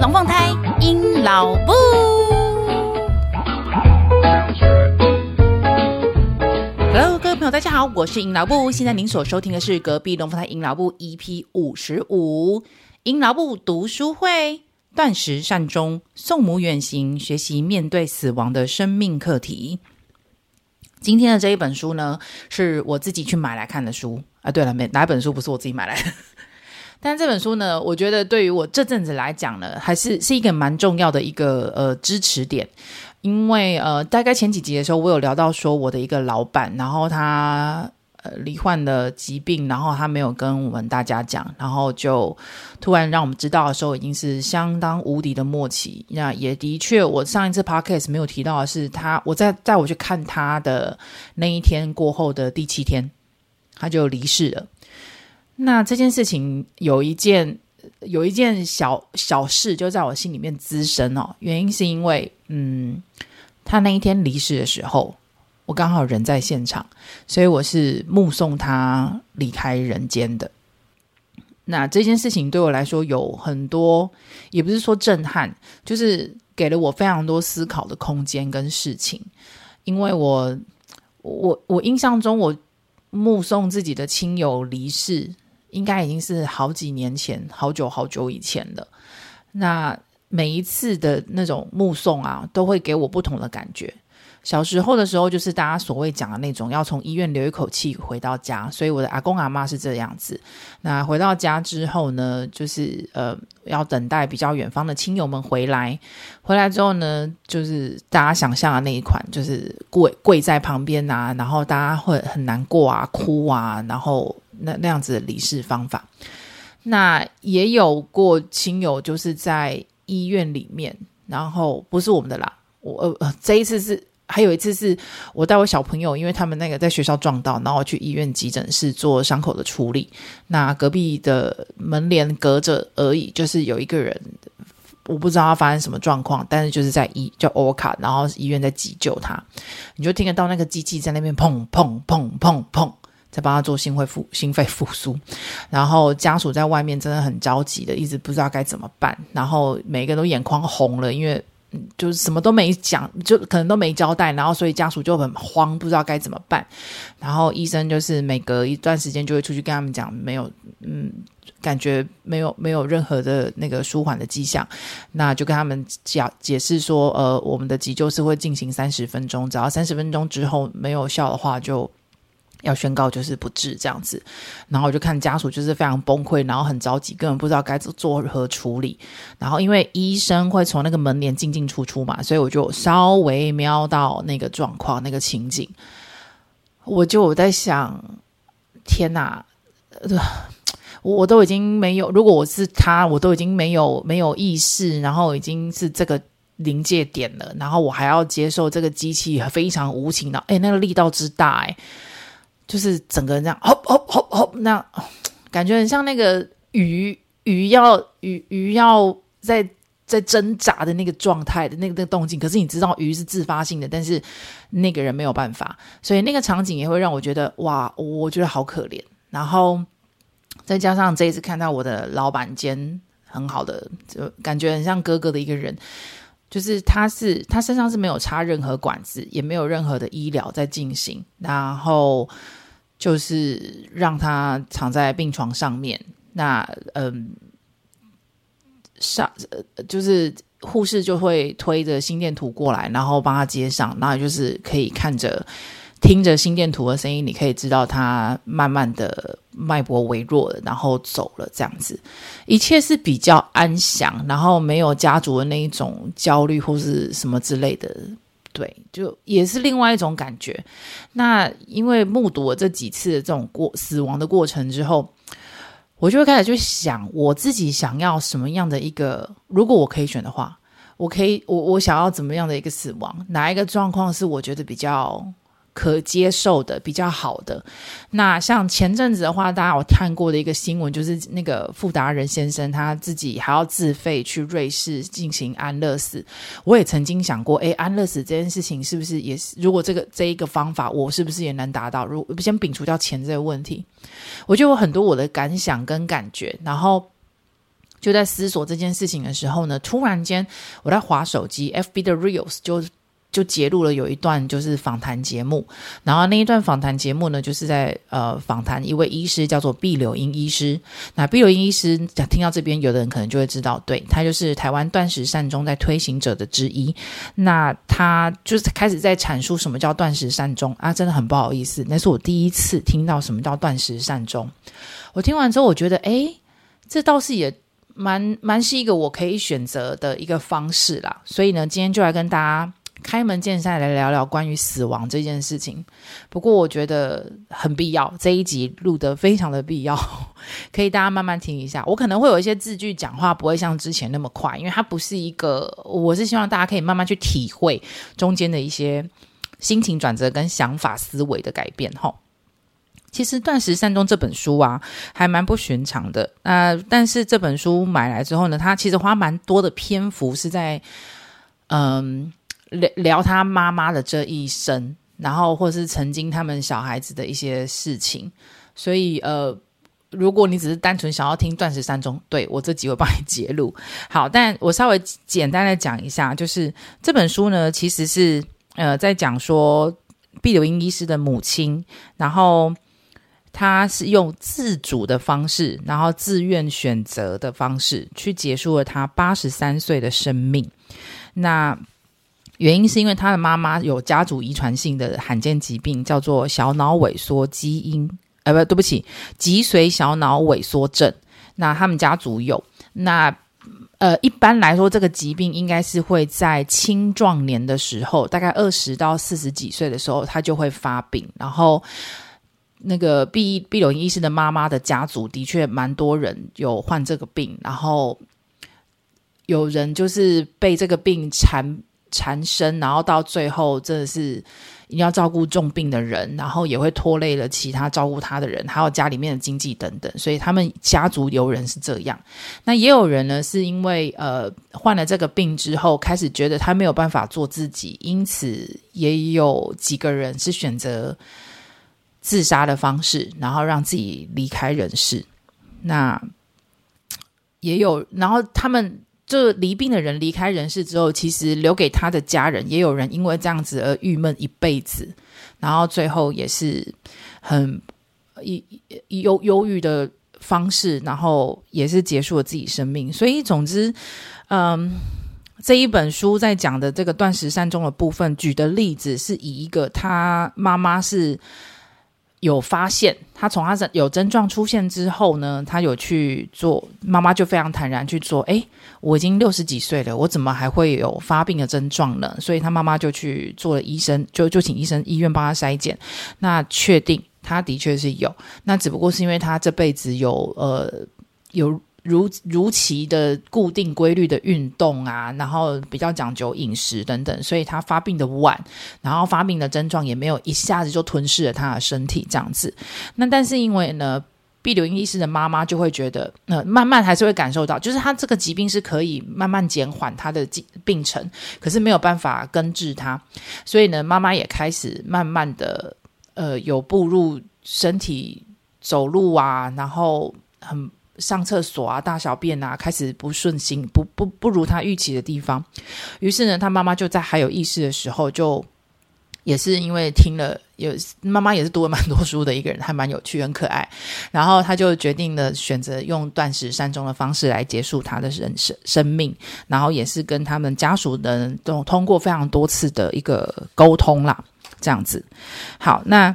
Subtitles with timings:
[0.00, 0.48] 龙凤胎
[0.80, 1.72] 阴老布。
[6.90, 8.72] Hello，各位朋友，大家好，我是阴老布。
[8.72, 12.64] 现在您所收听的是隔壁龙凤胎阴老布 EP 五十五
[13.02, 14.62] 阴老布读书会，
[14.96, 19.80] 断食善终，送母远行，学习面对死亡的生命课题。
[21.02, 24.50] 今天的这一本书呢，是我自己去买来看的书啊。
[24.50, 26.10] 对了，没哪本书不是我自己买来的？
[27.02, 32.68] 但这本书呢，我觉得对于我这阵子来讲呢，还是是一个蛮重要的一个呃支持点，
[33.22, 37.90] 因为呃，大概前几集的时候，我有聊到说我的一个老板，然后他
[38.22, 42.36] 呃罹患了疾病，然后他没有跟我们大家讲，然后就
[42.82, 46.04] 突然让我们知道的时候，已经是相当无敌的默契。
[46.10, 50.98] 那也的确，我上一次 podcast 没有提到的是他，我在在我去看他的
[51.34, 53.10] 那一天过后的第七天，
[53.74, 54.66] 他就离世了。
[55.62, 57.58] 那这件事情有一件
[58.00, 61.36] 有一件小小事，就在我心里面滋生哦。
[61.40, 63.02] 原因是因为，嗯，
[63.62, 65.14] 他那一天离世的时候，
[65.66, 66.86] 我刚好人在现场，
[67.26, 70.50] 所以我是目送他离开人间的。
[71.66, 74.10] 那这件事情对我来说有很多，
[74.50, 79.20] 也不是说震撼，就是给了我非常多思考的空间跟事情。
[79.84, 80.58] 因为我
[81.20, 82.56] 我我印象中，我
[83.10, 85.30] 目送自己的亲友离世。
[85.70, 88.86] 应该已经是好几年前，好久好久以前了。
[89.52, 93.92] 那每一次的那种目送啊，都会给我不同的感觉。
[94.42, 100.40] 小时候的时候，就是大家所谓讲的那种要从医院留一口气回到家，所以我的阿公阿妈是这样子。
[100.80, 105.98] 那回到家之后呢，就是呃要等待比较远方的亲友们回来。
[106.40, 114.34] 回来之后呢，就是大家想象的那一款，就是跪跪在旁边啊，然后大家会很难过啊，哭啊，然后。
[114.60, 116.08] 那那样子的离世方法，
[116.82, 124.96] 那也有过亲友就是在医院里面，然后不是我们的啦，我呃这一次是还有一次是
[125.34, 130.08] 我带我小朋友，因为他们那个在学校撞到，然后去医院急诊室做伤口的处理，
[130.46, 134.20] 那隔壁的门帘隔着而已，就是有一个人
[135.06, 139.42] 我不知道他发生什么状况，但是就是在医叫欧卡，然后医院在急救他，
[139.96, 142.92] 你就听得到那个机器在那边砰砰砰砰砰。
[143.30, 145.18] 在帮他做心肺复心肺复苏，
[145.70, 151.42] 然后家属在外面真的很着急的，一直不知道该怎么办，然后每个人都眼眶红了，因为
[151.96, 156.66] 就是什么都没讲，就可能都没交代，然后所以家属就很慌，不知道该怎么办。
[157.20, 161.12] 然后医生就是每隔一段时间就会出去跟他们讲，没有，嗯，
[161.62, 164.66] 感觉没有没有任何的那个舒缓的迹象，
[165.12, 171.88] 那就跟他们讲解释说，呃，我们的急救是会进行三十分钟，只要三十分钟之后没有效的话就。
[172.62, 174.22] 要宣告就是不治这样子，
[174.68, 178.98] 然后我就看家属就是非常崩溃，然后很着急，根本不知道该做何处理。
[179.38, 185.68] 然后因为医生会从那个门帘进进出出嘛，所以我就稍微瞄到那个状况、那个情景。
[186.84, 188.02] 我就我在想，
[188.84, 189.44] 天哪，
[190.00, 190.18] 呃，
[191.02, 196.20] 我都已经没有，如果我是他，我都已经没有没有意识，然后已经是这个
[196.56, 201.76] 临界点了，然后我还要接受这个机器非常无情的，哎，那个力道之大，哎。
[202.70, 204.86] 就是整个人这样，吼吼吼吼，那样
[205.50, 209.68] 感觉很像那个鱼鱼要鱼鱼要在
[210.06, 212.38] 在挣扎的那个状态的那个那个动静。
[212.38, 214.22] 可是你知道鱼是自发性的，但是
[214.70, 219.02] 那个人没有办法，所以那个场景也会让我觉得哇，我觉得好可怜。
[219.30, 219.80] 然后
[220.64, 225.76] 再加上这一次看到我的老板兼很好的，就感觉很像哥哥的一个人，
[226.50, 232.28] 就是他是他身上是没有插任何管子，也没有任何的医疗在进行，然后。
[233.00, 235.98] 就是让他躺在病床上面，
[236.34, 237.34] 那嗯，
[238.98, 239.32] 上
[239.88, 245.46] 就是护士就会推着心电图过来，然后帮他接上，那就是可以看着
[246.02, 251.98] 听着心电图的声音，你可以知道他慢慢的脉搏微弱的，然后走了这样子，
[252.46, 257.94] 一切是比较安详，然后没有家族的那一种焦虑或是什么之类的。
[258.52, 260.64] 对，就也是另外一种感觉。
[261.12, 265.08] 那因为目睹了这几次的这种过死亡的过程之后，
[265.98, 270.58] 我就会开始去想，我自己想要什么样的一个，如果我可以选的话，
[270.96, 273.24] 我可以，我我想要怎么样的一个死亡？
[273.28, 275.24] 哪一个状况是我觉得比较
[275.72, 277.64] 可接受的比较好的，
[278.10, 286.24] 那像前阵子的话，大家有看过的一个新闻，就是那个傅达人先生他自己还要自费去瑞士进行安乐死。
[286.64, 289.54] 我也曾经想过，诶，安乐死这件事情是不是也是？
[289.60, 292.04] 如果这个这一个方法，我是不是也能达到？
[292.04, 293.84] 如先摒除掉钱这个问题，
[294.46, 297.08] 我就有很多我的感想跟感觉，然后
[298.00, 300.44] 就在思索这件事情的时候呢，突然间
[300.82, 302.84] 我在划手机，FB 的 Reels 就。
[303.32, 305.64] 就揭露了有一段就是访谈节目，
[306.02, 310.78] 然后那一段访谈节目呢，就是在呃访谈一位医师，叫做毕柳英医师。
[311.14, 311.96] 那毕柳英医师
[312.28, 316.92] 听到这边，有的人可能就会知道，对，他就是台湾断食善终在推行者的之一。
[317.36, 324.50] 那他就是开始在阐述什么叫断食善终啊，真的很不好意思，那是我第一次听到什么叫断食善终。
[325.12, 326.36] 我听完之后，我觉得，诶，
[326.88, 327.54] 这倒是也
[327.94, 331.22] 蛮蛮是一个我可以选择的一个方式啦。
[331.24, 332.72] 所以呢，今天就来跟大家。
[333.02, 335.84] 开门见山来聊聊关于死亡这件事情，
[336.28, 339.96] 不过我觉得很必要，这一集录得非常的必要，
[340.72, 341.82] 可以大家慢慢听一下。
[341.86, 347.82] 我可能会有一些字句讲话不会像之前那么快，因为它不是一个，我是希望大家可以慢慢去体会
[348.16, 349.08] 中间的一些
[349.58, 351.90] 心情转折跟想法思维的改变。
[351.92, 352.14] 哈，
[353.10, 354.80] 其实《断食善终》这本书啊，
[355.14, 356.30] 还蛮不寻常的。
[356.42, 360.80] 呃，但是这本书买来之后呢，它其实花蛮多的篇幅是在，
[361.68, 362.32] 嗯。
[362.70, 368.30] 聊聊他妈妈的这一生，然后或是曾经他们小孩子的一些事情，
[368.74, 369.56] 所以呃，
[370.10, 373.74] 如果你只是单纯想要听断食三中，对，我这集会帮你揭露。
[374.08, 376.72] 好，但我稍微简单的讲一下，就是
[377.02, 378.42] 这本书呢，其实是
[378.76, 379.94] 呃在讲说
[380.40, 381.84] 毕柳英医师的母亲，
[382.16, 382.72] 然后
[383.52, 390.70] 他是用自主的方式，然后自愿选择的方式去结束了他八十三岁的生命。
[391.34, 391.76] 那
[392.60, 398.06] 原因是因为他的妈妈有家族遗传性的罕见疾病，叫做小脑萎缩基因，
[398.42, 399.02] 呃，不，对不起，
[399.38, 401.10] 脊髓小脑萎缩症。
[401.54, 402.62] 那他们家族有，
[402.92, 403.34] 那
[403.96, 411.26] 呃，一般来说，这个疾病应该是会在青壮年的时候，大概二十到四十几岁的时候，他就会发病。
[411.38, 411.82] 然后，
[412.76, 418.20] 那个毕毕柳英医师的妈妈的家族的确蛮多人有患这个病，然后
[419.46, 421.82] 有人就是被这个病缠。
[422.10, 424.42] 缠身，然后到最后真的是
[424.88, 430.10] 一定要照顾重病的人，然后也会拖累了其他照顾他的人，还有家里面的经济等等。
[430.18, 432.18] 所以他们家族有人是这样，
[432.64, 441.16] 那也有人呢，是因为呃患了这个病之后，开始觉得他没有办法做自己，因此也有几个人是选择
[442.20, 445.24] 自杀的方式，然后让自己离开人世。
[445.82, 446.20] 那
[447.60, 449.00] 也有，然后他们。
[449.30, 455.08] 这离病的人离开人世之后，其实留给他的家人也有人因为这样子而郁闷一辈子，
[455.60, 456.92] 然后最后也是
[457.40, 457.80] 很
[458.42, 458.60] 忧
[459.08, 460.10] 忧忧郁的
[460.40, 463.12] 方式，然后也是结束了自己生命。
[463.12, 463.94] 所以总之，
[464.48, 464.98] 嗯，
[465.62, 471.38] 这一本书在讲的这个断食善终的部分，举的例子是以一个他妈妈是。
[472.40, 478.42] 有发现，他从他有症状出现之后呢，他有去做，妈妈就非常坦然去做。
[478.42, 478.66] 诶，
[479.00, 482.36] 我已经六十几岁了，我怎么还会有发病的症状呢？
[482.40, 485.98] 所以他妈妈就去做了医生，就就请医生医院帮他筛检，
[486.38, 488.34] 那确定他的确是有，
[488.64, 490.92] 那只不过是因为他这辈子有呃
[491.52, 491.80] 有。
[492.02, 498.58] 如如期的固定规律的运动啊，然后比较讲究饮食等等，所以他发病的晚，
[499.02, 502.74] 然后发病的症状也没有一下子就吞噬了他的身体这样子。
[503.16, 504.24] 那但是因为呢，
[504.62, 510.46] 毕柳英医师的妈妈就会觉得，呃，慢慢还是会感受到，就是他这个疾病是可以慢慢减缓他的
[510.84, 513.20] 病程，可是没有办法根治他，
[513.64, 515.94] 所以呢，妈妈也开始慢慢的，
[516.34, 518.46] 呃，有步入身体
[518.80, 520.90] 走路啊，然后很。
[521.20, 525.64] 上厕所啊，大小便啊，开始不顺心，不不不如他预期的地方。
[526.18, 528.64] 于是呢，他妈妈就在还有意识的时候，就
[529.44, 533.88] 也是因为听了有妈妈也是读了蛮多书的一个人，还蛮有趣，很可爱。
[534.30, 539.34] 然后他就决定了选择用断食善终的方式来结束他的人生生命。
[539.66, 544.42] 然后也是跟他们家属的人都通过非常多次的一个沟通啦，
[544.80, 545.24] 这样子。
[545.78, 546.34] 好，那。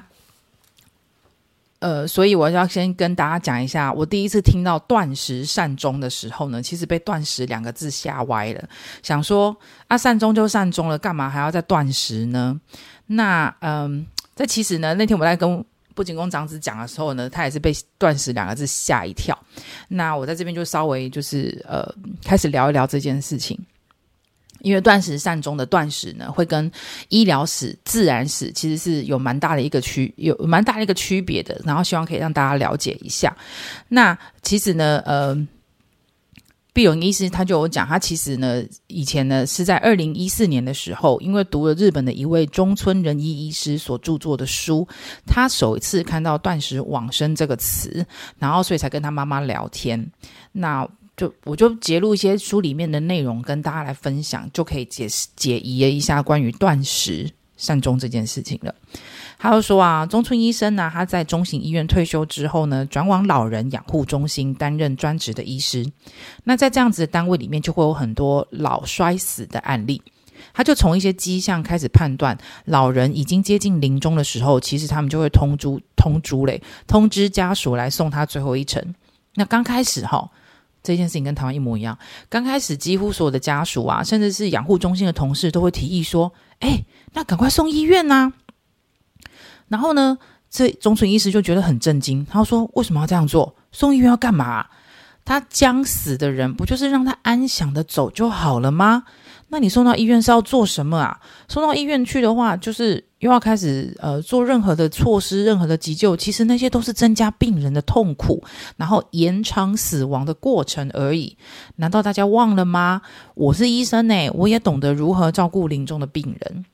[1.79, 8.63] 呃，所以我要先跟大家讲一下，我第一次听到“断食善终”的时候呢，其实被“断食”两个字吓歪了，
[9.03, 9.55] 想说
[9.88, 12.60] 啊，善终就善终了，干嘛还要再断食呢？
[13.08, 14.05] 那嗯，
[14.36, 15.63] 这其实呢，那天我在跟
[15.94, 19.38] 不仅公长子讲的时候呢，他也是被“断食”两个字吓一跳。
[19.89, 21.88] 那我在这边就稍微就是呃，
[22.24, 23.60] 开始聊一聊这件事情。
[24.65, 26.69] 因为断食善终的断食呢，会跟
[27.10, 31.62] 医疗史、自然史其实是有蛮大的一个区，有蛮大的一个区别的。
[31.63, 33.38] 然后希望可以让大家了解一下。
[33.88, 35.36] 那其实呢，呃，
[36.74, 44.88] 毕柳英医师他就有讲，他其实呢，以前呢是在二零一四年的时候，因为读了日本的一位中村仁一医师所著作的书，
[45.27, 48.03] 他首次看到“断食往生”这个词，
[48.39, 50.12] 然后所以才跟他妈妈聊天。
[50.51, 58.75] 那就我就截录一些书里面的内容跟大家来分享，就可以解释解疑一下关于断食善终这件事情了。
[59.38, 65.86] 他就说啊，中村医生呢、他在中型医院退休之后呢，转往老人养护中心担任专职的医师。
[66.45, 70.01] 那在这样子的单位里面，就会有很多老衰死的案例。
[70.53, 78.95] 他就从一些迹象开始判断，老人已经接近临终的时候，其实他们就会通知通知嘞，通知家属来送他最后一程。
[79.36, 80.29] 那刚开始哈，
[80.85, 81.97] 这件事情跟台湾一模一样。
[82.29, 88.31] 刚开始，几乎所有的家属啊，甚至是养护中心的同事，都会提议说：“哎，那赶快送医院呐！”
[89.67, 90.17] 然后呢，
[90.49, 93.55] 这中村医师就觉得很震惊，他说：“为什么要这样做？
[93.71, 94.67] 送医院要干嘛？
[95.25, 99.03] 他将死的人不就是让他安详的走就好了吗？
[99.49, 101.19] 那你送到医院是要做什么啊？
[101.47, 108.44] 送到医院去的话，就是又要开始呃做任何的措施、任何的急救，其实那些都是增加病人的痛苦，
[108.77, 111.36] 然后延长死亡的过程而已。
[111.77, 113.01] 难道大家忘了吗？
[113.34, 116.65] 我是医生呢，我也懂得如何照顾临终的病人。”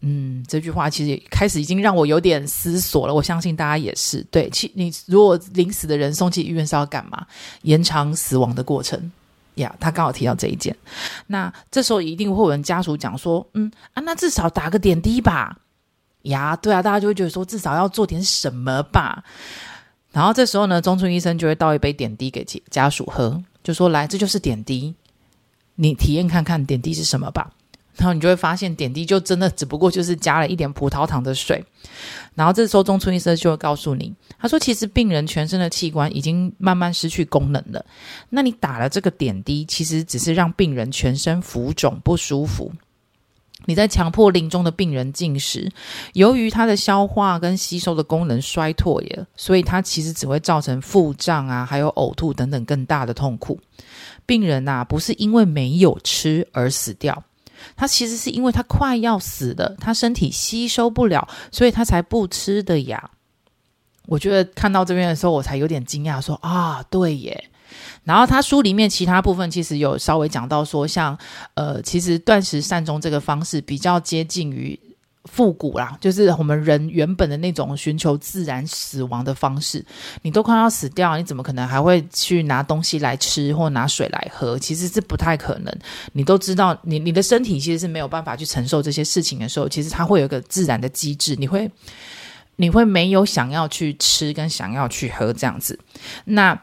[0.00, 3.12] 嗯，这句话其实开始已经让我有点思索了。
[3.14, 4.26] 我相信大家也是。
[4.30, 7.26] 对，其你如果临死的人送去医院是要干嘛？
[7.62, 9.12] 延长死亡的过程
[9.56, 9.72] 呀。
[9.78, 10.74] 他刚好提到这一件，
[11.26, 15.58] 那这时候一定会有人家属讲说：“嗯啊，那至少打个点滴吧。”
[16.22, 19.22] 呀，对啊，大家就会觉得说至少要做点什么吧。
[20.12, 24.94] 然后这时候呢，中村医生就会倒一杯点滴给家属喝，就说：“来，这就是点滴，
[25.74, 27.50] 你体验看看点滴是什么吧。”
[27.96, 31.62] 然后你就会发现，点滴就真的只不过就是加了一点葡萄糖的水。
[32.34, 37.84] 然后这时候中村医生就会告诉你，他说：“其实病人全身的器官已经慢慢失去功能了。
[38.30, 42.72] 那你打了这个点滴，其实只是让病人全身浮肿不舒服。
[43.66, 45.70] 你在强迫临终的病人进食，
[46.14, 53.60] 由于他的消化跟吸收的功能衰退了，所以他其实只会造成腹胀啊，还有呕吐等等更大的痛苦。
[54.26, 57.22] 病人呐，不是因为没有吃而死掉。”
[57.76, 63.10] 他其实是因为他快要死了，他身体吸收不了，所以他才不吃的呀。
[64.06, 67.50] 我觉得看到这边的时候，我才有点惊讶，说啊，对耶。
[68.04, 71.16] 然后他书里面其他部分其实有稍微讲到说，像
[71.54, 74.78] 呃，其实断食善终这个方式比较接近于。
[75.26, 79.86] 复古啦，就是我们人原本的那种寻求自然死亡的方式。
[80.22, 84.58] 你都快要死掉，你怎么可能还会去拿东西来吃或拿水来喝？
[84.58, 85.72] 其实是不太可能。
[86.12, 91.70] 你都知道，你你的身体其实是没有办法去承受这些事情的时候，其实它会有一个自然的机制，你会
[92.56, 95.78] 你会没有想要去吃跟想要去喝这样子。
[96.24, 96.60] 那。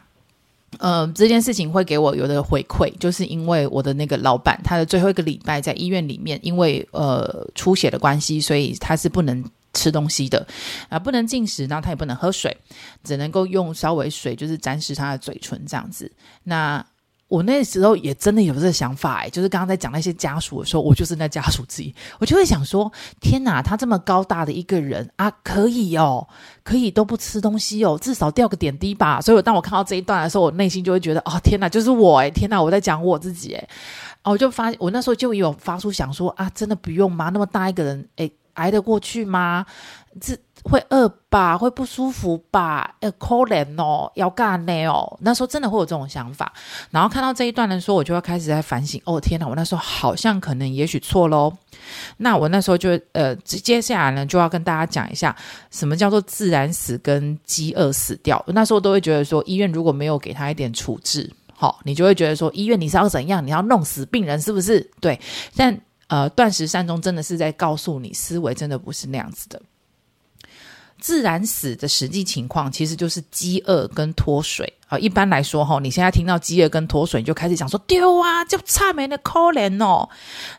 [0.77, 10.45] 呃，这件事情会给我有的回馈，就是因为我的那个老板，他的最后一个礼拜在医院里面，因为呃出血的关系，所以他是不能吃东西的
[10.87, 12.55] 啊、不能进食，然后他也不能喝水，
[13.03, 16.11] 只能够用稍微水就是沾湿他的嘴唇这样子。
[16.43, 16.85] 那
[17.29, 26.27] 我那时候也真的有这个想法哎，就是刚刚在讲那些家属的时候，我就是那家属之一，我就会想说：天哪，他这么高大的一个人啊，可以哦，
[26.63, 29.21] 可以都不吃东西哦，至少吊个点滴吧。
[29.21, 33.69] 所以，当我看到这一段的时候，我内心就会觉得：哦，天哪，就是我哎，天哪，我在讲我自己哎，
[34.23, 37.29] 哦，我就发，我那时候就有发出想说：啊，真的不用吗？
[37.29, 39.65] 那么大一个人，哎，挨得过去吗？
[40.21, 40.37] 这。
[40.61, 42.93] 会饿吧，会不舒服吧？
[42.99, 45.17] 呃，可怜哦，要干呢哦。
[45.21, 46.51] 那时候真的会有这种想法。
[46.91, 49.01] 然后看到这一段的时候，我就会开始在反省。
[49.05, 51.53] 哦，天哪，我那时候好像可能也许错喽。
[52.17, 55.33] 那我那时候就呃，接下来呢就要跟大家讲一下，
[55.71, 58.43] 什么叫做自然死跟饥饿死掉。
[58.47, 63.43] 那时候都会觉得说，医院如果没有给他一点处置，好、哦，你就会觉得说，医院你是要怎样？
[63.43, 64.81] 你要弄死病人是不是？
[64.99, 65.17] 对。
[65.55, 69.61] 但呃，断食善终真的是在告诉你，思维真的不是那样子的。
[70.99, 74.97] 自然死的实际情况其实就是饥饿跟脱水啊。
[74.99, 80.07] 一般来说，哈，你现在听到饥饿跟脱水，你就开始讲说丢啊，就差没那可怜哦。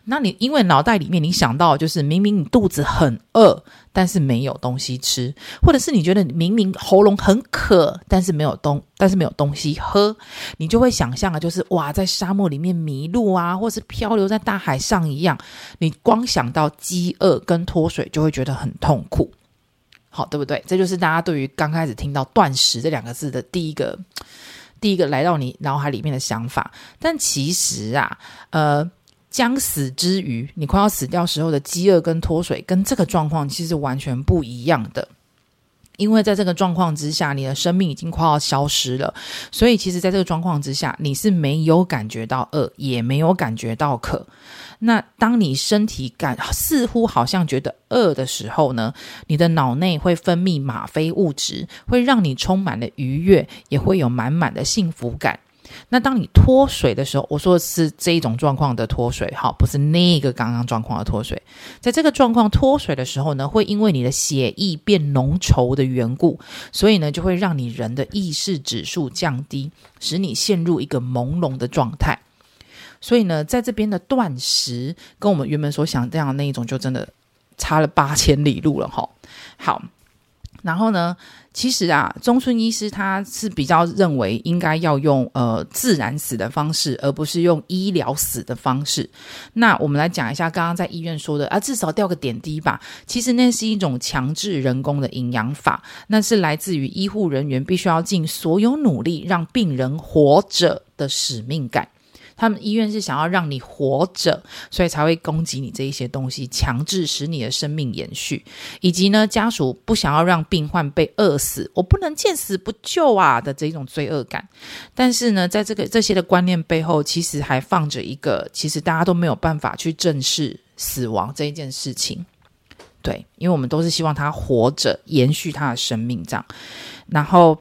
[0.05, 10.17] 那你因为脑袋里面你想到就是明明你肚子很饿，但是没有东西吃，或者是你觉得明明喉咙很渴，但是没有东，但是没有东西喝，
[10.57, 15.39] 你就会想象啊就是哇，在沙漠里面迷路啊，或是漂流在大海上一样。
[15.79, 19.31] 你光想到饥饿跟脱水，就会觉得很痛苦。
[20.11, 20.63] 好，对不对？
[20.67, 23.99] 这就是大家对于刚开始听到“断食”这两个字的第一个、
[24.81, 26.71] 第一个来到你脑海里面的想法。
[26.99, 28.19] 但其实啊，
[28.51, 28.91] 呃，
[29.31, 35.07] 将死之余，你快要死掉时候的饥饿跟脱水，跟这个状况其实完全不一样的。
[36.01, 39.13] 因为在这个状况之下，你的生命已经快要消失了，
[39.53, 44.27] 所以其实在这个状况之下，你是没有感觉到饿，也没有感觉到渴。
[44.79, 48.95] 那当你身体感似乎好像觉得饿的时候呢，
[49.27, 55.39] 你的脑内会分泌吗啡物质，会让你充满了愉悦，也会有满满的幸福感。
[55.89, 61.41] 那当你脱水的时候，我说的是这一种状况的脱水，哈，不是那个刚刚状况的脱水。
[61.81, 66.39] 在这个状况脱水的时候呢，会因为你的血液变浓稠的缘故，
[66.73, 72.19] 所以呢，就会让你人的意识指数降低，使你陷入一个朦胧的状态。
[73.01, 77.09] 所以呢，在这边的断食，跟我们原本所想这样的那一种，就真的
[77.57, 79.09] 差了八千里路了，哈。
[79.57, 79.83] 好。
[80.63, 81.17] 然后呢，
[81.53, 89.09] 其实啊，中村医师他是比较认为应该要用呃自然死的方式，而不是用医疗死的方式。
[89.55, 92.81] 那我们来讲一下刚刚在医院说的啊，至少吊个点滴吧。
[93.07, 101.89] 其实那是一种强制人工的营养法，那是来自于医护人员必须要尽所有努力让病人活着的使命感。
[102.41, 108.43] 他们医院是想要让你活着，所以才会攻击你这一些东西，强制使你的生命延续。
[108.81, 114.49] 以及呢，家属不想要让病患被饿死，我不能见死不救啊的这一种罪恶感。
[114.95, 122.25] 但是呢，在这个这些的观念背后，其实还放着一个，其实大家都没有办法去正视死亡这一件事情。
[123.03, 126.43] 对，因为我们都是希望他活着，延续他的生命这样。
[127.07, 127.59] 然后。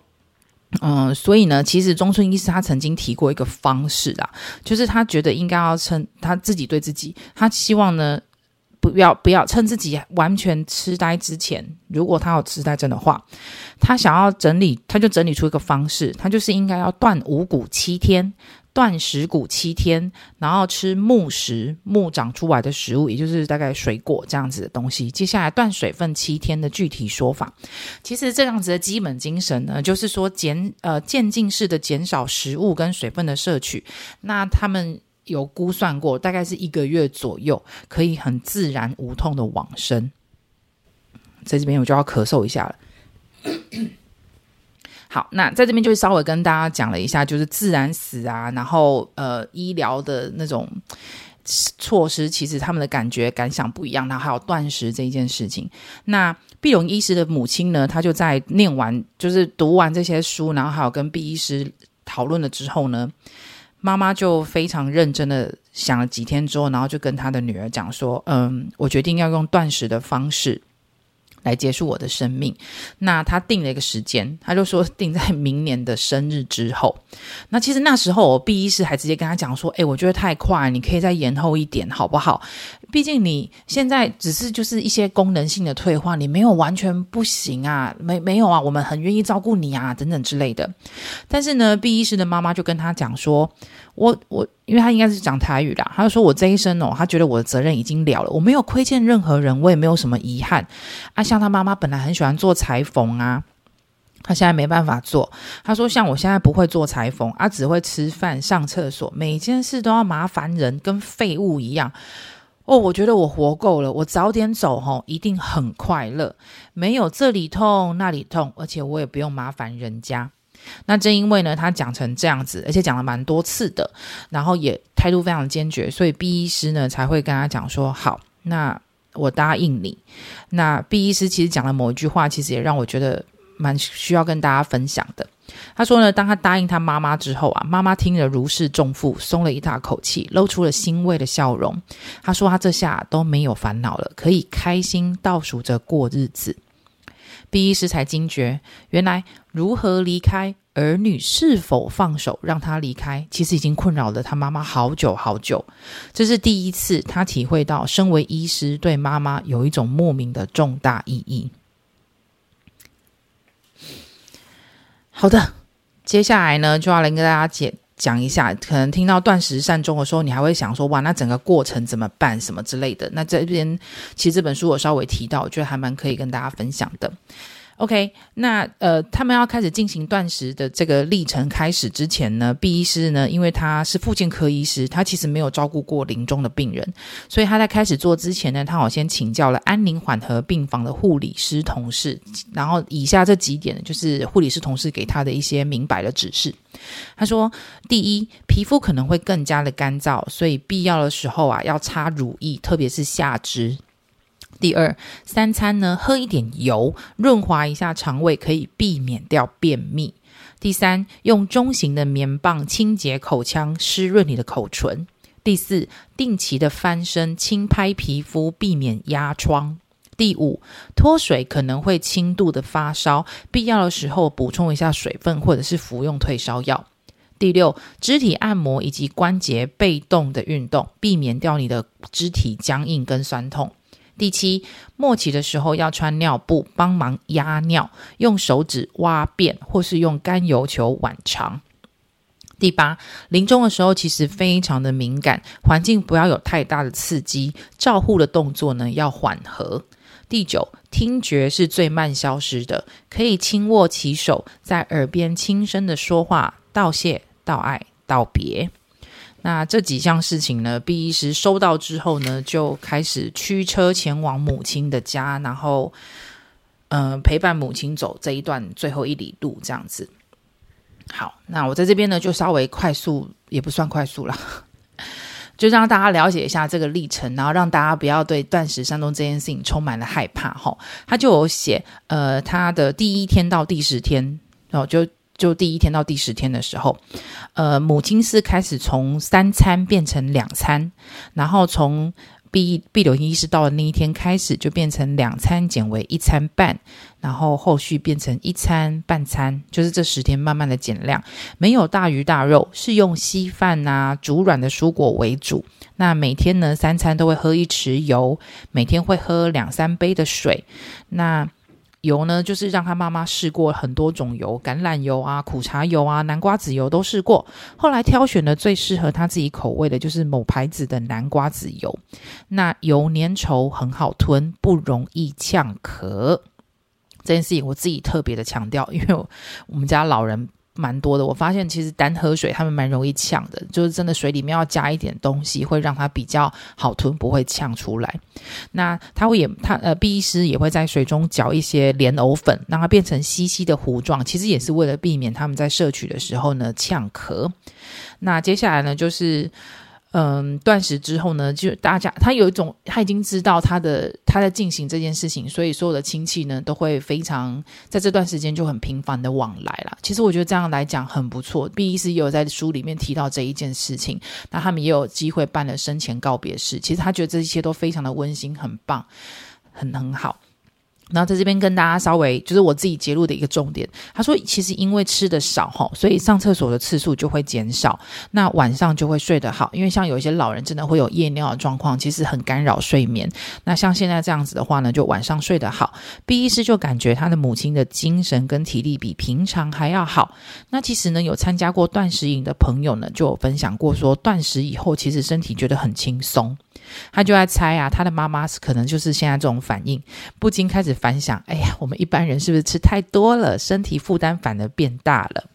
[0.82, 4.30] 嗯，所以呢，其实中村医师他曾经提过一个方式啊，
[4.64, 8.22] 就是他觉得应该要趁他自己对自己，他希望呢，
[8.80, 13.20] 不要不要趁自己完全痴呆之前，如果他有痴呆症的话，
[13.80, 18.32] 他想要整理，他就整理出一个方式，他就是应该要断五谷七天。
[18.80, 25.12] 断食谷七天，然后吃木食木长出来的食物，也就是大概水果这样子的东西。
[25.12, 27.54] 接下来断水分七天的具体说法，
[28.02, 33.84] 其实这样子的基本精神呢，就是说减呃渐进式的减少食物跟水分的摄取。
[34.22, 40.10] 那他们有估算过，大概是一个月左右，可以很自然无痛的往生。
[41.44, 42.76] 在这边我就要咳嗽一下了。
[45.12, 50.70] 好，那在这边就稍微跟大家讲了一下，就是自然死啊，然后呃医疗的那种
[51.44, 54.08] 措施，其实他们的感觉感想不一样。
[54.08, 55.68] 然后还有断食这一件事情，
[56.06, 61.72] 那毕荣医师的母亲呢，她就在念完就是读完这些书，然后还有跟毕医师
[62.06, 63.10] 讨论了之后呢，
[63.82, 70.62] 妈妈就非常认真的想了几天之后，然后就跟她的女儿讲说，嗯，我决定要用断食的方式。
[71.44, 72.56] 来结束我的生命。
[72.98, 76.96] 那他定了一个时间，他就说定在明年的生日之后。
[77.50, 82.42] 那其实那时候我毕医师还直接跟他讲说：“诶，我觉得太快，你可以再延后一点，好不好？
[82.92, 90.70] 毕竟你现在只是就是一些功能性的退化，你没有完全不行啊，没没有啊，我们很愿意照顾你啊，等等之类的。”
[91.28, 93.50] 但是呢，毕医师的妈妈就跟他讲说。
[93.96, 100.66] 我我，因为他应该是讲台语啦，他就说我这一生哦，他觉得我的责任已经了了，我没有亏欠任何人，我也没有什么遗憾
[101.16, 101.22] 啊。
[101.30, 103.44] 像他妈妈本来很喜欢做裁缝啊，
[104.24, 105.32] 他现在没办法做。
[105.64, 111.92] 他说像我现在不会做裁缝啊，只会吃饭、上厕所，每件事都要麻烦人，跟废物一样。
[112.66, 116.36] 哦，我觉得我活够了，我早点走吼，一定很快乐，
[116.74, 120.32] 没有这里痛那里痛，而且我也不用麻烦人家。
[120.86, 123.90] 那正因为呢，他讲成这样子，而且讲了蛮多次的，
[124.30, 128.80] 然后也态度非常坚决，所以毕医师呢才会跟他讲说：“好，那
[129.20, 129.98] 我答应你。”
[130.50, 133.24] 那毕医师其实讲了某一句话，其实也让我觉得
[133.58, 135.28] 蛮需要跟大家分享的。
[135.76, 141.82] 他说呢，当他答应他妈妈之后啊，妈妈听了如释重负，松了一大口气，露出了欣慰的笑容。
[142.22, 146.56] 他说他这下都没有烦恼了，可以开心倒数着过日子。
[147.50, 148.60] 毕医师才惊觉，
[148.92, 155.66] 原来如何离开儿女，是否放手让他离开，其实已经困扰了他妈妈好久好久。
[156.14, 161.52] 这是第一次，他体会到身为医师对妈妈有一种莫名的重大意义。
[165.10, 165.54] 好的，
[166.06, 167.74] 接下来呢，就要来跟大家解。
[168.00, 173.10] 讲一下，可能听到断食善终的时候，你还会想说，哇，那整个过程怎么办，什么之类的。
[173.12, 173.78] 那这边
[174.16, 177.12] 其实这本书我稍微提到，我觉得还蛮可以跟大家分享的。
[177.80, 186.86] OK，那呃，他们要开始进行断食的这个历程开始之前呢，毕医师呢，因为他是附健科医师，他其实没有照顾过临终的病人，
[187.30, 192.20] 所以他在开始做之前呢，他好先请教了安宁缓和病房的护理师同事，
[192.52, 196.54] 然后以下这几点就是护理师同事给他的一些明白的指示。
[197.16, 197.50] 他说：
[197.88, 203.78] 第一，皮肤可能会更加的干燥，所以必要的时候啊，要擦乳液，特别是下肢。
[204.60, 210.14] 第二，三餐呢，喝一点油，润滑一下肠胃，可以避免掉便秘。
[210.60, 215.08] 第三，用中型的棉棒清洁口腔，湿润你的口唇。
[215.42, 219.80] 第四，定期的翻身，轻拍皮肤，避免压疮。
[220.18, 220.62] 第五，
[220.98, 226.86] 脱水可能会轻度的发烧，必要的时候补充一下水分，或者是服用退烧药。
[227.40, 233.72] 第六，肢体按摩以及关节被动的运动，避免掉你的肢体僵硬跟酸痛。
[234.20, 234.64] 第七，
[234.96, 241.62] 末期的时候要穿尿布帮忙压尿，用手指挖便或是用甘油球挽肠。
[242.60, 249.86] 第八，临终的时候其实非常的敏感，环境不要有太大的刺激，照护的动作呢要缓和。
[250.28, 257.24] 第九，听觉是最慢消失的，可以轻握其手，在耳边轻声的说话，道谢。
[257.46, 258.70] 道爱道别，
[259.42, 265.94] 那这几项事情呢，毕医师收到之后呢，就开始驱车前往母亲的家，然后，
[266.90, 270.10] 嗯、陪伴母亲走这一段最后一里路，这样子。
[271.12, 274.38] 好，那我在这边呢，就稍微快速，也不算快速了，
[275.58, 280.50] 就让大家了解一下这个历程，然后让大家不要对断食山东这件事情充满了害怕。
[280.54, 285.08] 哈，他就有写，呃，他的第一天到第十天，然后就。
[285.40, 286.96] 就第一天到第十天的时候，
[287.54, 290.92] 呃，母亲是开始从三餐变成两餐，
[291.34, 292.14] 然后从
[292.52, 296.80] 毕毕柳医师到的那一天开始就变成两餐减为一餐半，
[297.22, 301.24] 然后后续变成一餐半餐，就是这十天慢慢的减量，
[301.58, 305.64] 没有大鱼大肉，是用稀饭啊、煮软的蔬果为主。
[305.96, 308.40] 那每天呢，三餐都会喝一匙油，
[308.72, 310.66] 每天会喝两三杯的水。
[311.10, 311.48] 那
[312.02, 317.46] 油呢，就是让他妈妈试过很多种油，橄榄油啊、苦茶油啊、南瓜籽油都试过，
[317.78, 322.00] 后来挑选了最适合他自己口味的，就是某牌子的南瓜籽油。
[322.48, 326.40] 那油粘稠，很好吞，不容易呛咳。
[327.24, 329.30] 这件事情我自己特别的强调，因为我，
[329.68, 330.50] 我们家老人。
[330.80, 338.20] 蛮多的，我发现其实单喝水他们蛮容易呛的，就是真的水里面要加一点东西，会让它比较好吞，不会呛出来。
[338.72, 347.52] 那他会也他呃，毕医师也会在水中搅一些莲藕粉，让它变成稀稀的糊状，其实也是为了避免他们在摄取的时候呢呛咳。
[348.20, 349.52] 那接下来呢就是。
[350.12, 359.96] 嗯，断食之后呢，就大家他有一种他已经知道他的他在进行这件事情，所以所有的亲戚呢都会非常在这段时间就很频繁的往来了。
[360.02, 361.70] 其实我觉得这样来讲很不错。
[361.70, 364.20] 毕医师也有在书里面提到这一件事情，
[364.50, 366.80] 那他们也有机会办了生前告别式。
[366.80, 369.06] 其实他觉得这一切都非常的温馨，很棒，
[369.72, 370.40] 很很好。
[371.12, 378.00] 然后在这边跟大家稍微就是我自己揭露的一个重点，他说其实因为吃的少齁，所以上厕所的次数就会减少，
[378.32, 379.70] 那晚上就会睡得好。
[379.74, 383.30] 因为像有一些老人真的会有夜尿的状况，其实很干扰睡眠。
[383.64, 385.94] 那像现在这样子的话呢，就晚上睡得好。
[386.26, 390.36] 毕医师就感觉他的母亲的精神跟体力比平常还要好。
[390.70, 396.58] 那其实呢，有参加过断食营的朋友呢，就有分享过说，断食以后其实身体觉得很轻松。
[397.12, 400.02] 他就在猜啊，他的妈妈可能就是现在这种反应，
[400.40, 405.46] 不禁开始反想：哎呀，我们一般人是不是吃太多了，身体负担反而变大了？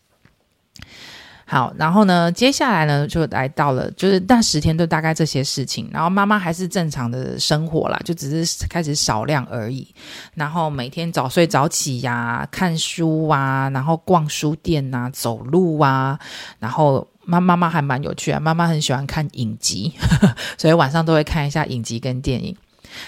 [1.46, 9.86] 好，然后呢，接下来呢，就来到了，就是那十天都大概这些事情，然后妈妈还是正常的生活啦，就只是开始少量而已。
[10.32, 16.18] 然后每天早睡早起呀、看书啊，然后逛书店啊，走路啊，
[16.58, 17.06] 然后。
[17.26, 22.56] 妈妈妈还蛮有趣啊，妈妈很喜欢看影集，呵呵，所以晚上都会看一下影集跟电影。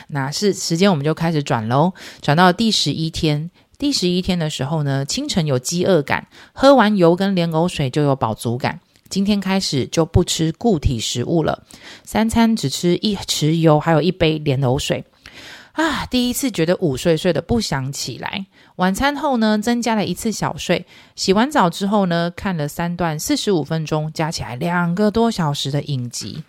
[0.09, 3.51] 那是时间，我们就开始转喽，转到第十一天。
[3.79, 8.81] 第十一天的时候呢，清晨有饥饿感，喝完油跟莲藕水就有饱足感。
[9.09, 11.63] 今天开始就不吃固体食物了，
[12.03, 15.05] 三餐只吃一匙油，还有一杯莲藕水。
[15.77, 18.47] 啊，第一次觉得午睡睡得不想起来。
[18.77, 20.87] 晚餐后呢，增加了一次小睡。
[21.15, 26.43] 洗完澡之后呢，看了三段四十五分钟，加起来两个多小时的影集。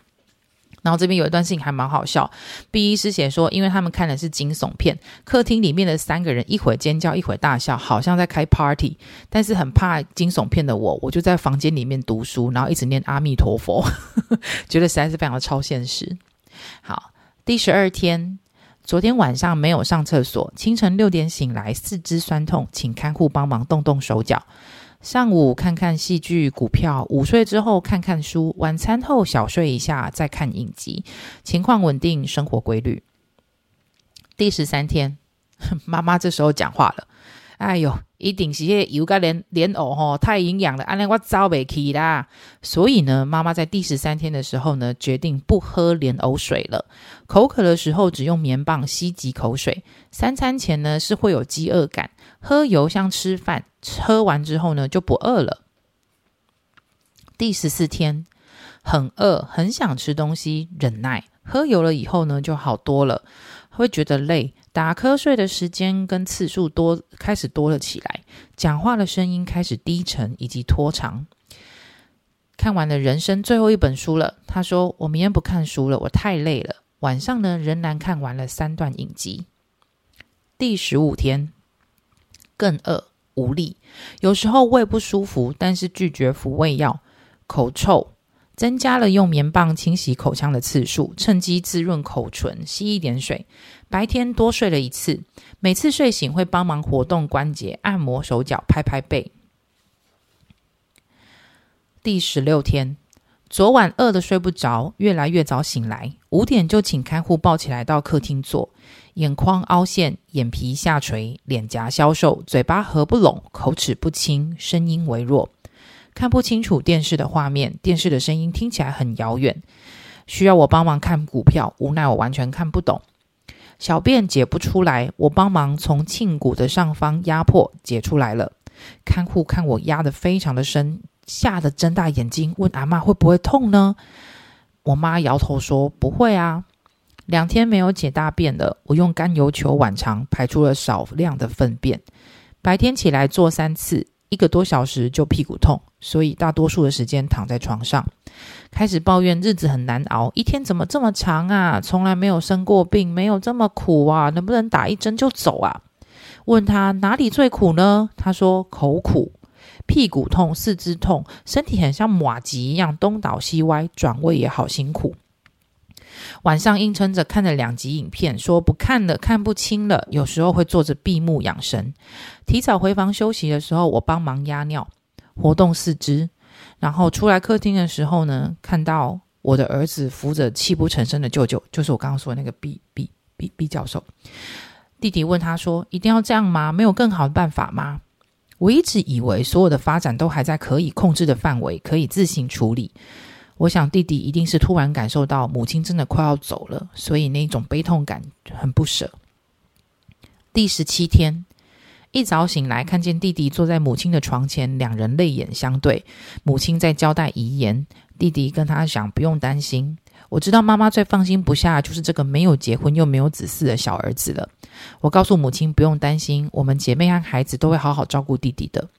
[0.82, 2.32] 然后这边有一段事情还蛮好笑，
[2.72, 8.96] 毕医师写说，因为他们看的是惊悚片，客厅里面的三个人一会尖叫，一会大笑，好像在开 party。
[9.30, 13.84] 但是很怕惊悚片的我，我就在房间里面读书，然后一直念阿弥陀佛，
[14.70, 16.16] 觉得实在是非常的超现实。
[16.82, 17.12] 好，
[17.44, 18.40] 第十二天。
[18.88, 24.42] 昨天晚上没有上厕所，清晨六点醒来，四肢酸痛，请看护帮忙动动手脚。
[25.02, 31.04] 上午看看戏剧、股票，午睡之后看看书，晚餐后小睡一下，再看影集，
[31.44, 33.04] 情况稳定，生活规律。
[34.38, 35.18] 第十三天，
[35.84, 37.10] 妈妈这时候讲话了。
[37.58, 42.28] 哎呦，一定是那油跟莲莲藕吼太营养了，安尼我走不起啦。
[42.62, 46.86] 所以呢，妈妈在第十三天的时候呢，决定不喝莲藕水了。
[47.26, 49.84] 口渴的时候只用棉棒吸几口水。
[50.12, 53.66] 三餐前呢是会有饥饿感，喝油像吃饭，
[54.02, 55.62] 喝完之后呢就不饿了。
[57.40, 58.28] 第十四天，
[58.84, 61.24] 很饿，很想吃东西，忍耐。
[61.44, 63.24] 喝油了以后呢就好多了，
[63.70, 64.54] 会觉得累。
[64.78, 68.22] 打瞌睡的时间跟次数多，开始多了起来，
[68.56, 71.26] 讲话的声音开始低沉以及拖长。
[72.58, 74.36] 看完了人生最后一本书了。
[74.46, 79.48] 他说：“我明天不看书了，我太累了。”晚上呢，仍然看完了三段影集。
[80.60, 81.52] 第十五天，
[82.56, 83.78] 更饿无力，
[84.20, 87.00] 有时候胃不舒服，但是拒绝服胃药，
[87.48, 88.12] 口臭，
[88.56, 93.48] 增加了用棉棒清洗口腔的次数，趁机滋润口唇，吸一点水。
[93.90, 95.24] 白天多睡了一次，
[95.60, 99.32] 每次睡醒会帮忙活动关节，按摩手脚，拍拍背。
[102.02, 102.98] 第十六天。
[103.50, 108.70] 昨晚饿得睡不着，越来越早醒来，五点就请看护抱起来到客厅坐，
[109.14, 115.50] 眼眶凹陷，眼皮下垂，脸颊消瘦，嘴巴合不拢，口齿不清，声音微弱，
[116.14, 119.64] 看不清楚电视的画面，电视的声音听起来很遥远，
[120.26, 123.02] 需要我帮忙看股票，无奈我完全看不懂，
[123.80, 128.52] 小便解不出来，我帮忙从胫骨的上方压迫解出来了，
[129.06, 131.02] 看护看我压得非常的深。
[131.26, 133.96] 吓得睁大眼睛问阿嬷会不会痛呢？
[134.84, 136.64] 我妈摇头说不会啊。
[137.26, 142.02] 两天没有解大便了，我用甘油球浣肠排出了少量的粪便。
[142.62, 148.08] 白天起来做三次，一个多小时就屁股痛，所以大多数的时间躺在床上。
[148.72, 151.80] 开始抱怨日子很难熬，一天怎么这么长啊？
[151.82, 154.30] 从来没有生过病，没有这么苦啊！
[154.30, 155.82] 能不能打一针就走啊？
[156.46, 158.10] 问他哪里最苦呢？
[158.16, 159.34] 他说口苦。
[159.86, 165.16] 屁股痛，四肢痛，身体很像马吉一样东倒西歪，转位也好辛苦。
[166.44, 170.06] 晚上硬撑着看了两集影片，说不看了，看不清了。
[170.12, 171.94] 有时候会坐着闭目养神。
[172.46, 174.88] 提早回房休息的时候，我帮忙压尿，
[175.36, 176.30] 活动四肢。
[176.80, 184.04] 然后出来客厅的时候呢，看到我的儿子扶着泣不成声的舅舅，就是我刚刚说的那个 B B B B 教授。
[185.00, 186.72] 弟弟问他说：“一定要这样吗？
[186.72, 188.02] 没有更好的办法吗？”
[188.58, 192.92] 我一直以为所有的发展都还在可以控制的范围，可以自行处理。
[193.58, 199.12] 我想弟弟一定是突然感受到母亲真的快要走了，所以那种悲痛感很不舍。
[200.54, 201.46] 第十七天，
[202.12, 206.04] 一早醒来，看见弟弟坐在母亲的床前，两人泪眼相对。
[206.44, 207.86] 母亲在交代遗言，
[208.18, 209.98] 弟弟跟他讲不用担心。
[210.30, 214.50] 我知道妈妈最放心不下就是这个没有结婚又没有子嗣的小儿子了。
[215.00, 218.90] 我告诉母亲不用担心，我们姐妹和孩子都会好好照顾弟弟的。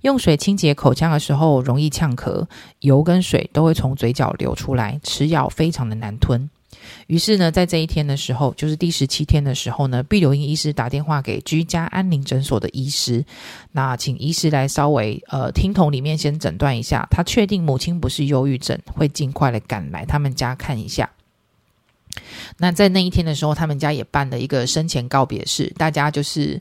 [0.00, 2.46] 用水清洁口腔的时候容易呛咳，
[2.80, 6.48] 油跟水都会从嘴角流出来，吃药非常的难吞。
[7.06, 13.24] 于是呢，在这一天的时候，就是第十七天的时候呢，毕柳英医师打电话给居家安宁诊所的医师，
[13.72, 21.10] 那请医师来稍微呃听筒里面先诊断一下，他确定母亲不是忧郁症，会尽快的赶来他们家看一下。
[22.58, 26.60] 那在那一天的时候，他们家也办了一个生前告别式，大家就是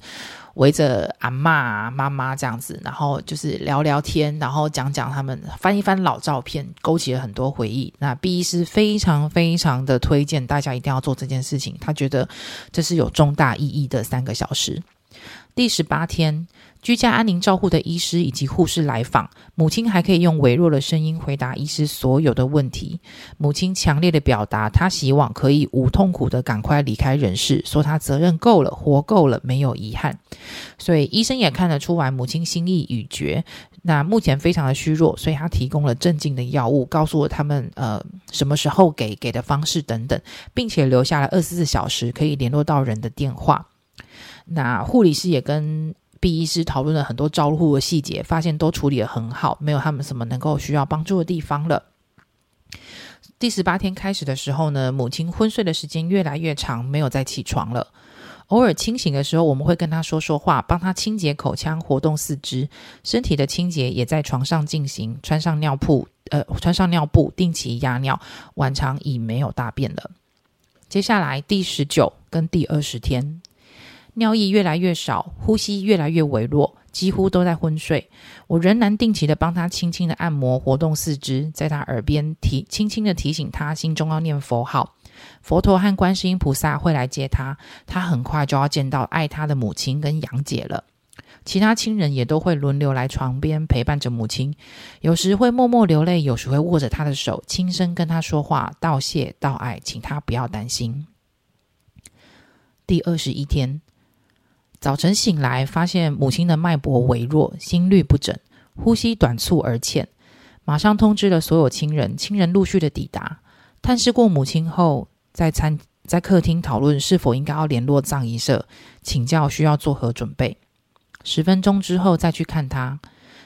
[0.59, 7.93] 围着阿嬷啊、妈妈这样子，然后就是聊聊天，然后讲讲他们翻一翻老照片，勾起了很多回忆。
[7.97, 12.27] 那 B 是非常非常的推荐大家一定要做这件事情，他觉得
[12.71, 14.83] 这是有重大意义的三个小时。
[15.55, 16.47] 第十八天。
[16.81, 23.01] 居家安宁照护的医师以及护士来访，母亲还可以用微弱的声音回答医师所有的问题。
[23.37, 30.19] 母亲强烈的表达，她希望可以无痛苦的赶快离开人世，说她责任够了，活够了，没有遗憾。
[30.77, 33.43] 所以医生也看得出来母亲心意已决。
[33.81, 40.19] 那目前非常的虚弱，所以他提供了镇静的药物，告诉了他们呃什么时候给给的方式等等，
[40.53, 43.67] 并且留下了二十四小时可以联络到人的电话。
[44.45, 45.93] 那护理师也跟。
[46.19, 51.83] 毕医师讨论了很多照护的细节，发现都处理得很好，没有他们什么能够需要帮助的地方了。
[53.37, 57.87] 第十八天开始的时候呢，母亲昏睡的时间越来越长，没有再起床了。
[58.47, 62.67] 偶尔清醒的时候，我们会跟他说说话，帮他清洁口腔，活动四肢，
[63.03, 65.17] 身体的清洁也在床上进行。
[65.21, 68.19] 穿上尿布，呃，穿上尿布，定期压尿。
[68.55, 70.11] 晚长已没有大便了。
[70.89, 73.41] 接下来第十九跟第二十天。
[74.19, 78.11] 尿液越来越少，呼吸越来越微弱，几乎都在昏睡。
[78.45, 84.95] 我仍然定期的帮他轻轻的按摩，活动四肢，在他耳边提轻轻的提醒他，心中要念佛号。
[85.41, 90.83] 佛陀和观世音菩萨会来接他，他很快就要见到爱他的母亲跟杨姐了。
[91.45, 94.53] 其他亲人也都会轮流来床边陪伴着母亲，
[95.01, 101.07] 有时会默默流泪，有时会握着他的手，轻声跟他说话，道谢道爱，请他不要担心。
[102.85, 103.81] 第二十一天。
[104.79, 108.33] 早晨醒来，发现母亲的脉搏微弱，心律不整，
[108.77, 110.07] 呼吸短促而浅。
[110.63, 113.39] 马上通知了所有亲人，亲人陆续的抵达。
[113.81, 118.65] 探视过母亲后，在餐在客厅讨论是否应该要联络葬仪社，
[119.01, 120.57] 请教需要做何准备。
[121.25, 122.99] 十分钟之后再去看她，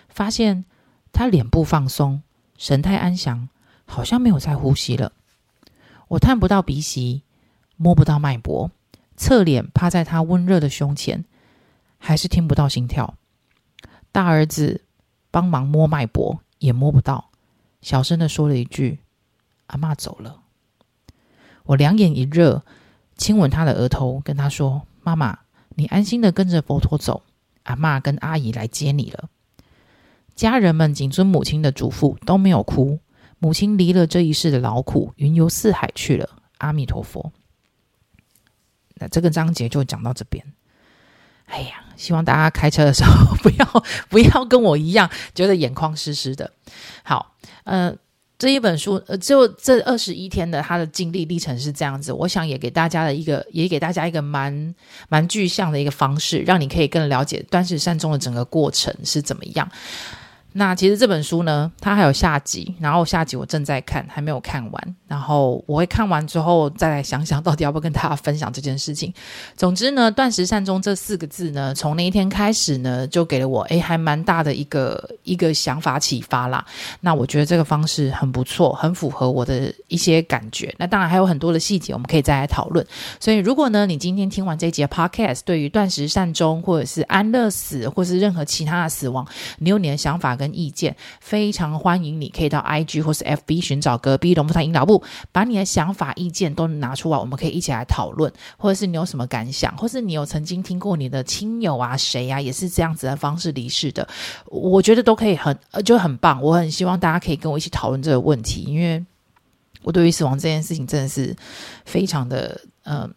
[0.09, 0.65] 发现
[1.11, 2.21] 她脸部放松，
[2.59, 3.49] 神态安详，
[3.85, 5.13] 好像没有在呼吸了。
[6.09, 7.23] 我探不到鼻息，
[7.75, 8.69] 摸不到脉搏，
[9.23, 11.23] 侧脸趴在他温热的胸前，
[11.97, 13.15] 还是听不到心跳。
[14.11, 14.81] 大儿子
[15.31, 17.29] 帮忙摸脉搏，也摸不到，
[17.81, 18.99] 小声的说了一句
[19.67, 20.41] ：“阿妈走了。”
[21.63, 22.65] 我两眼一热，
[23.15, 25.39] 亲吻他的额头，跟他说：“妈妈，
[25.75, 27.23] 你安心的跟着佛陀走，
[27.63, 29.29] 阿妈跟阿姨来接你了。”
[30.35, 32.99] 家人们谨遵母亲的嘱咐，都没有哭。
[33.39, 36.27] 母亲离了这一世的劳苦，云游四海去了。
[36.57, 37.31] 阿弥陀佛。
[38.95, 40.43] 那这个章节就讲到这边。
[41.45, 46.49] 哎呀，希望大家开车的时候 不要不要跟我一样觉得眼眶湿湿的。
[47.03, 47.93] 好，呃，
[48.39, 52.13] 这一本书呃，就这二十一天的他的经历历程是这样子。
[52.13, 54.73] 我想也给大家的一个，也给大家一个蛮
[55.09, 59.69] 蛮具象的一个方式，让你可以更了解断食善终的整个过程是怎么样。
[60.53, 64.95] 那其实这本书呢，它还有下集，然后下集我正在看，还没有看完。
[65.07, 69.13] 然后我会看完之后再来想想到底要不要跟大家分享这件事情。
[69.55, 76.65] 总之呢，断食善终这四个字呢，从那一天开始呢，就给了我诶还蛮大的一个一个想法启发啦。
[77.01, 80.73] 那我觉得这个方式很不错，很符合我的一些感觉。
[80.79, 82.85] 那当然还有很多的细节，我们可以再来讨论。
[83.19, 89.27] 所以如果呢，你今天听完这一集的 Podcast，对于断食善终或者是安乐死，或是任何其他的死亡，
[89.59, 95.01] 你有你的想法跟意见，非常欢迎你可以到 IG 或是 FB 寻找隔壁龙凤胎阴老部，
[95.31, 98.31] 把你的想法、意见都拿出来，我们可以一起来讨论。
[98.57, 104.05] 或者是你有什么感想，或是你有曾经听过你的亲友啊、谁啊，也是这样子的方式离世的，
[104.47, 106.41] 我觉得都可以很，就很棒。
[106.41, 109.03] 我很希望大家可以跟我一起讨论这个问题，因为
[109.83, 111.33] 我对于死亡这件事情真的是
[111.85, 113.09] 非常的嗯。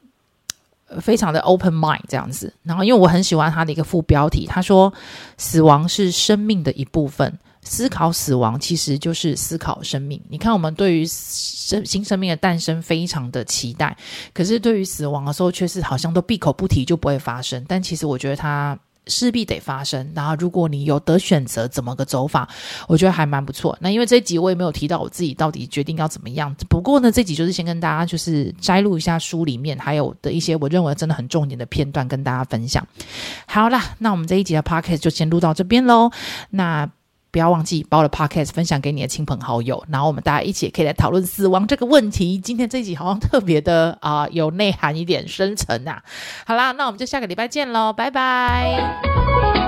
[1.00, 4.92] 非常的 open mind 这样子，然后因为我很喜欢他的一个副标题，他说
[5.36, 13.96] ：“死亡是生命的一部分，思考死亡其实就是思考生命。”你看，我们对于生新生命的诞生非常的期待，
[14.32, 17.64] 可是对于死亡的时候，却是好像都闭口不提就不会发生。
[17.66, 18.78] 但其实我觉得他。
[19.06, 22.48] 势必得发生，然后如果你有得选择怎么个走法，
[22.88, 23.76] 我觉得还蛮不错。
[23.80, 32.86] 那因为这一集我也没有提到我自己到底决定要怎么样，不过呢，这集就是先跟大家就是摘录一下书里面还有的一些我认为真的很重点的片段跟大家分享。
[33.46, 36.10] 好啦，那我们这一集的 podcast 就先录到这边喽。
[36.50, 36.88] 那
[37.36, 42.38] 不要忘记把我的 podcast 分享给你的亲朋好友，然后我们大家一起也可以来讨论死亡这个问题。
[42.38, 46.02] 今天这集好像特别的啊、有内涵一点，深沉呐、啊。
[46.46, 49.65] 好啦，那我们就下个礼拜见喽，拜拜。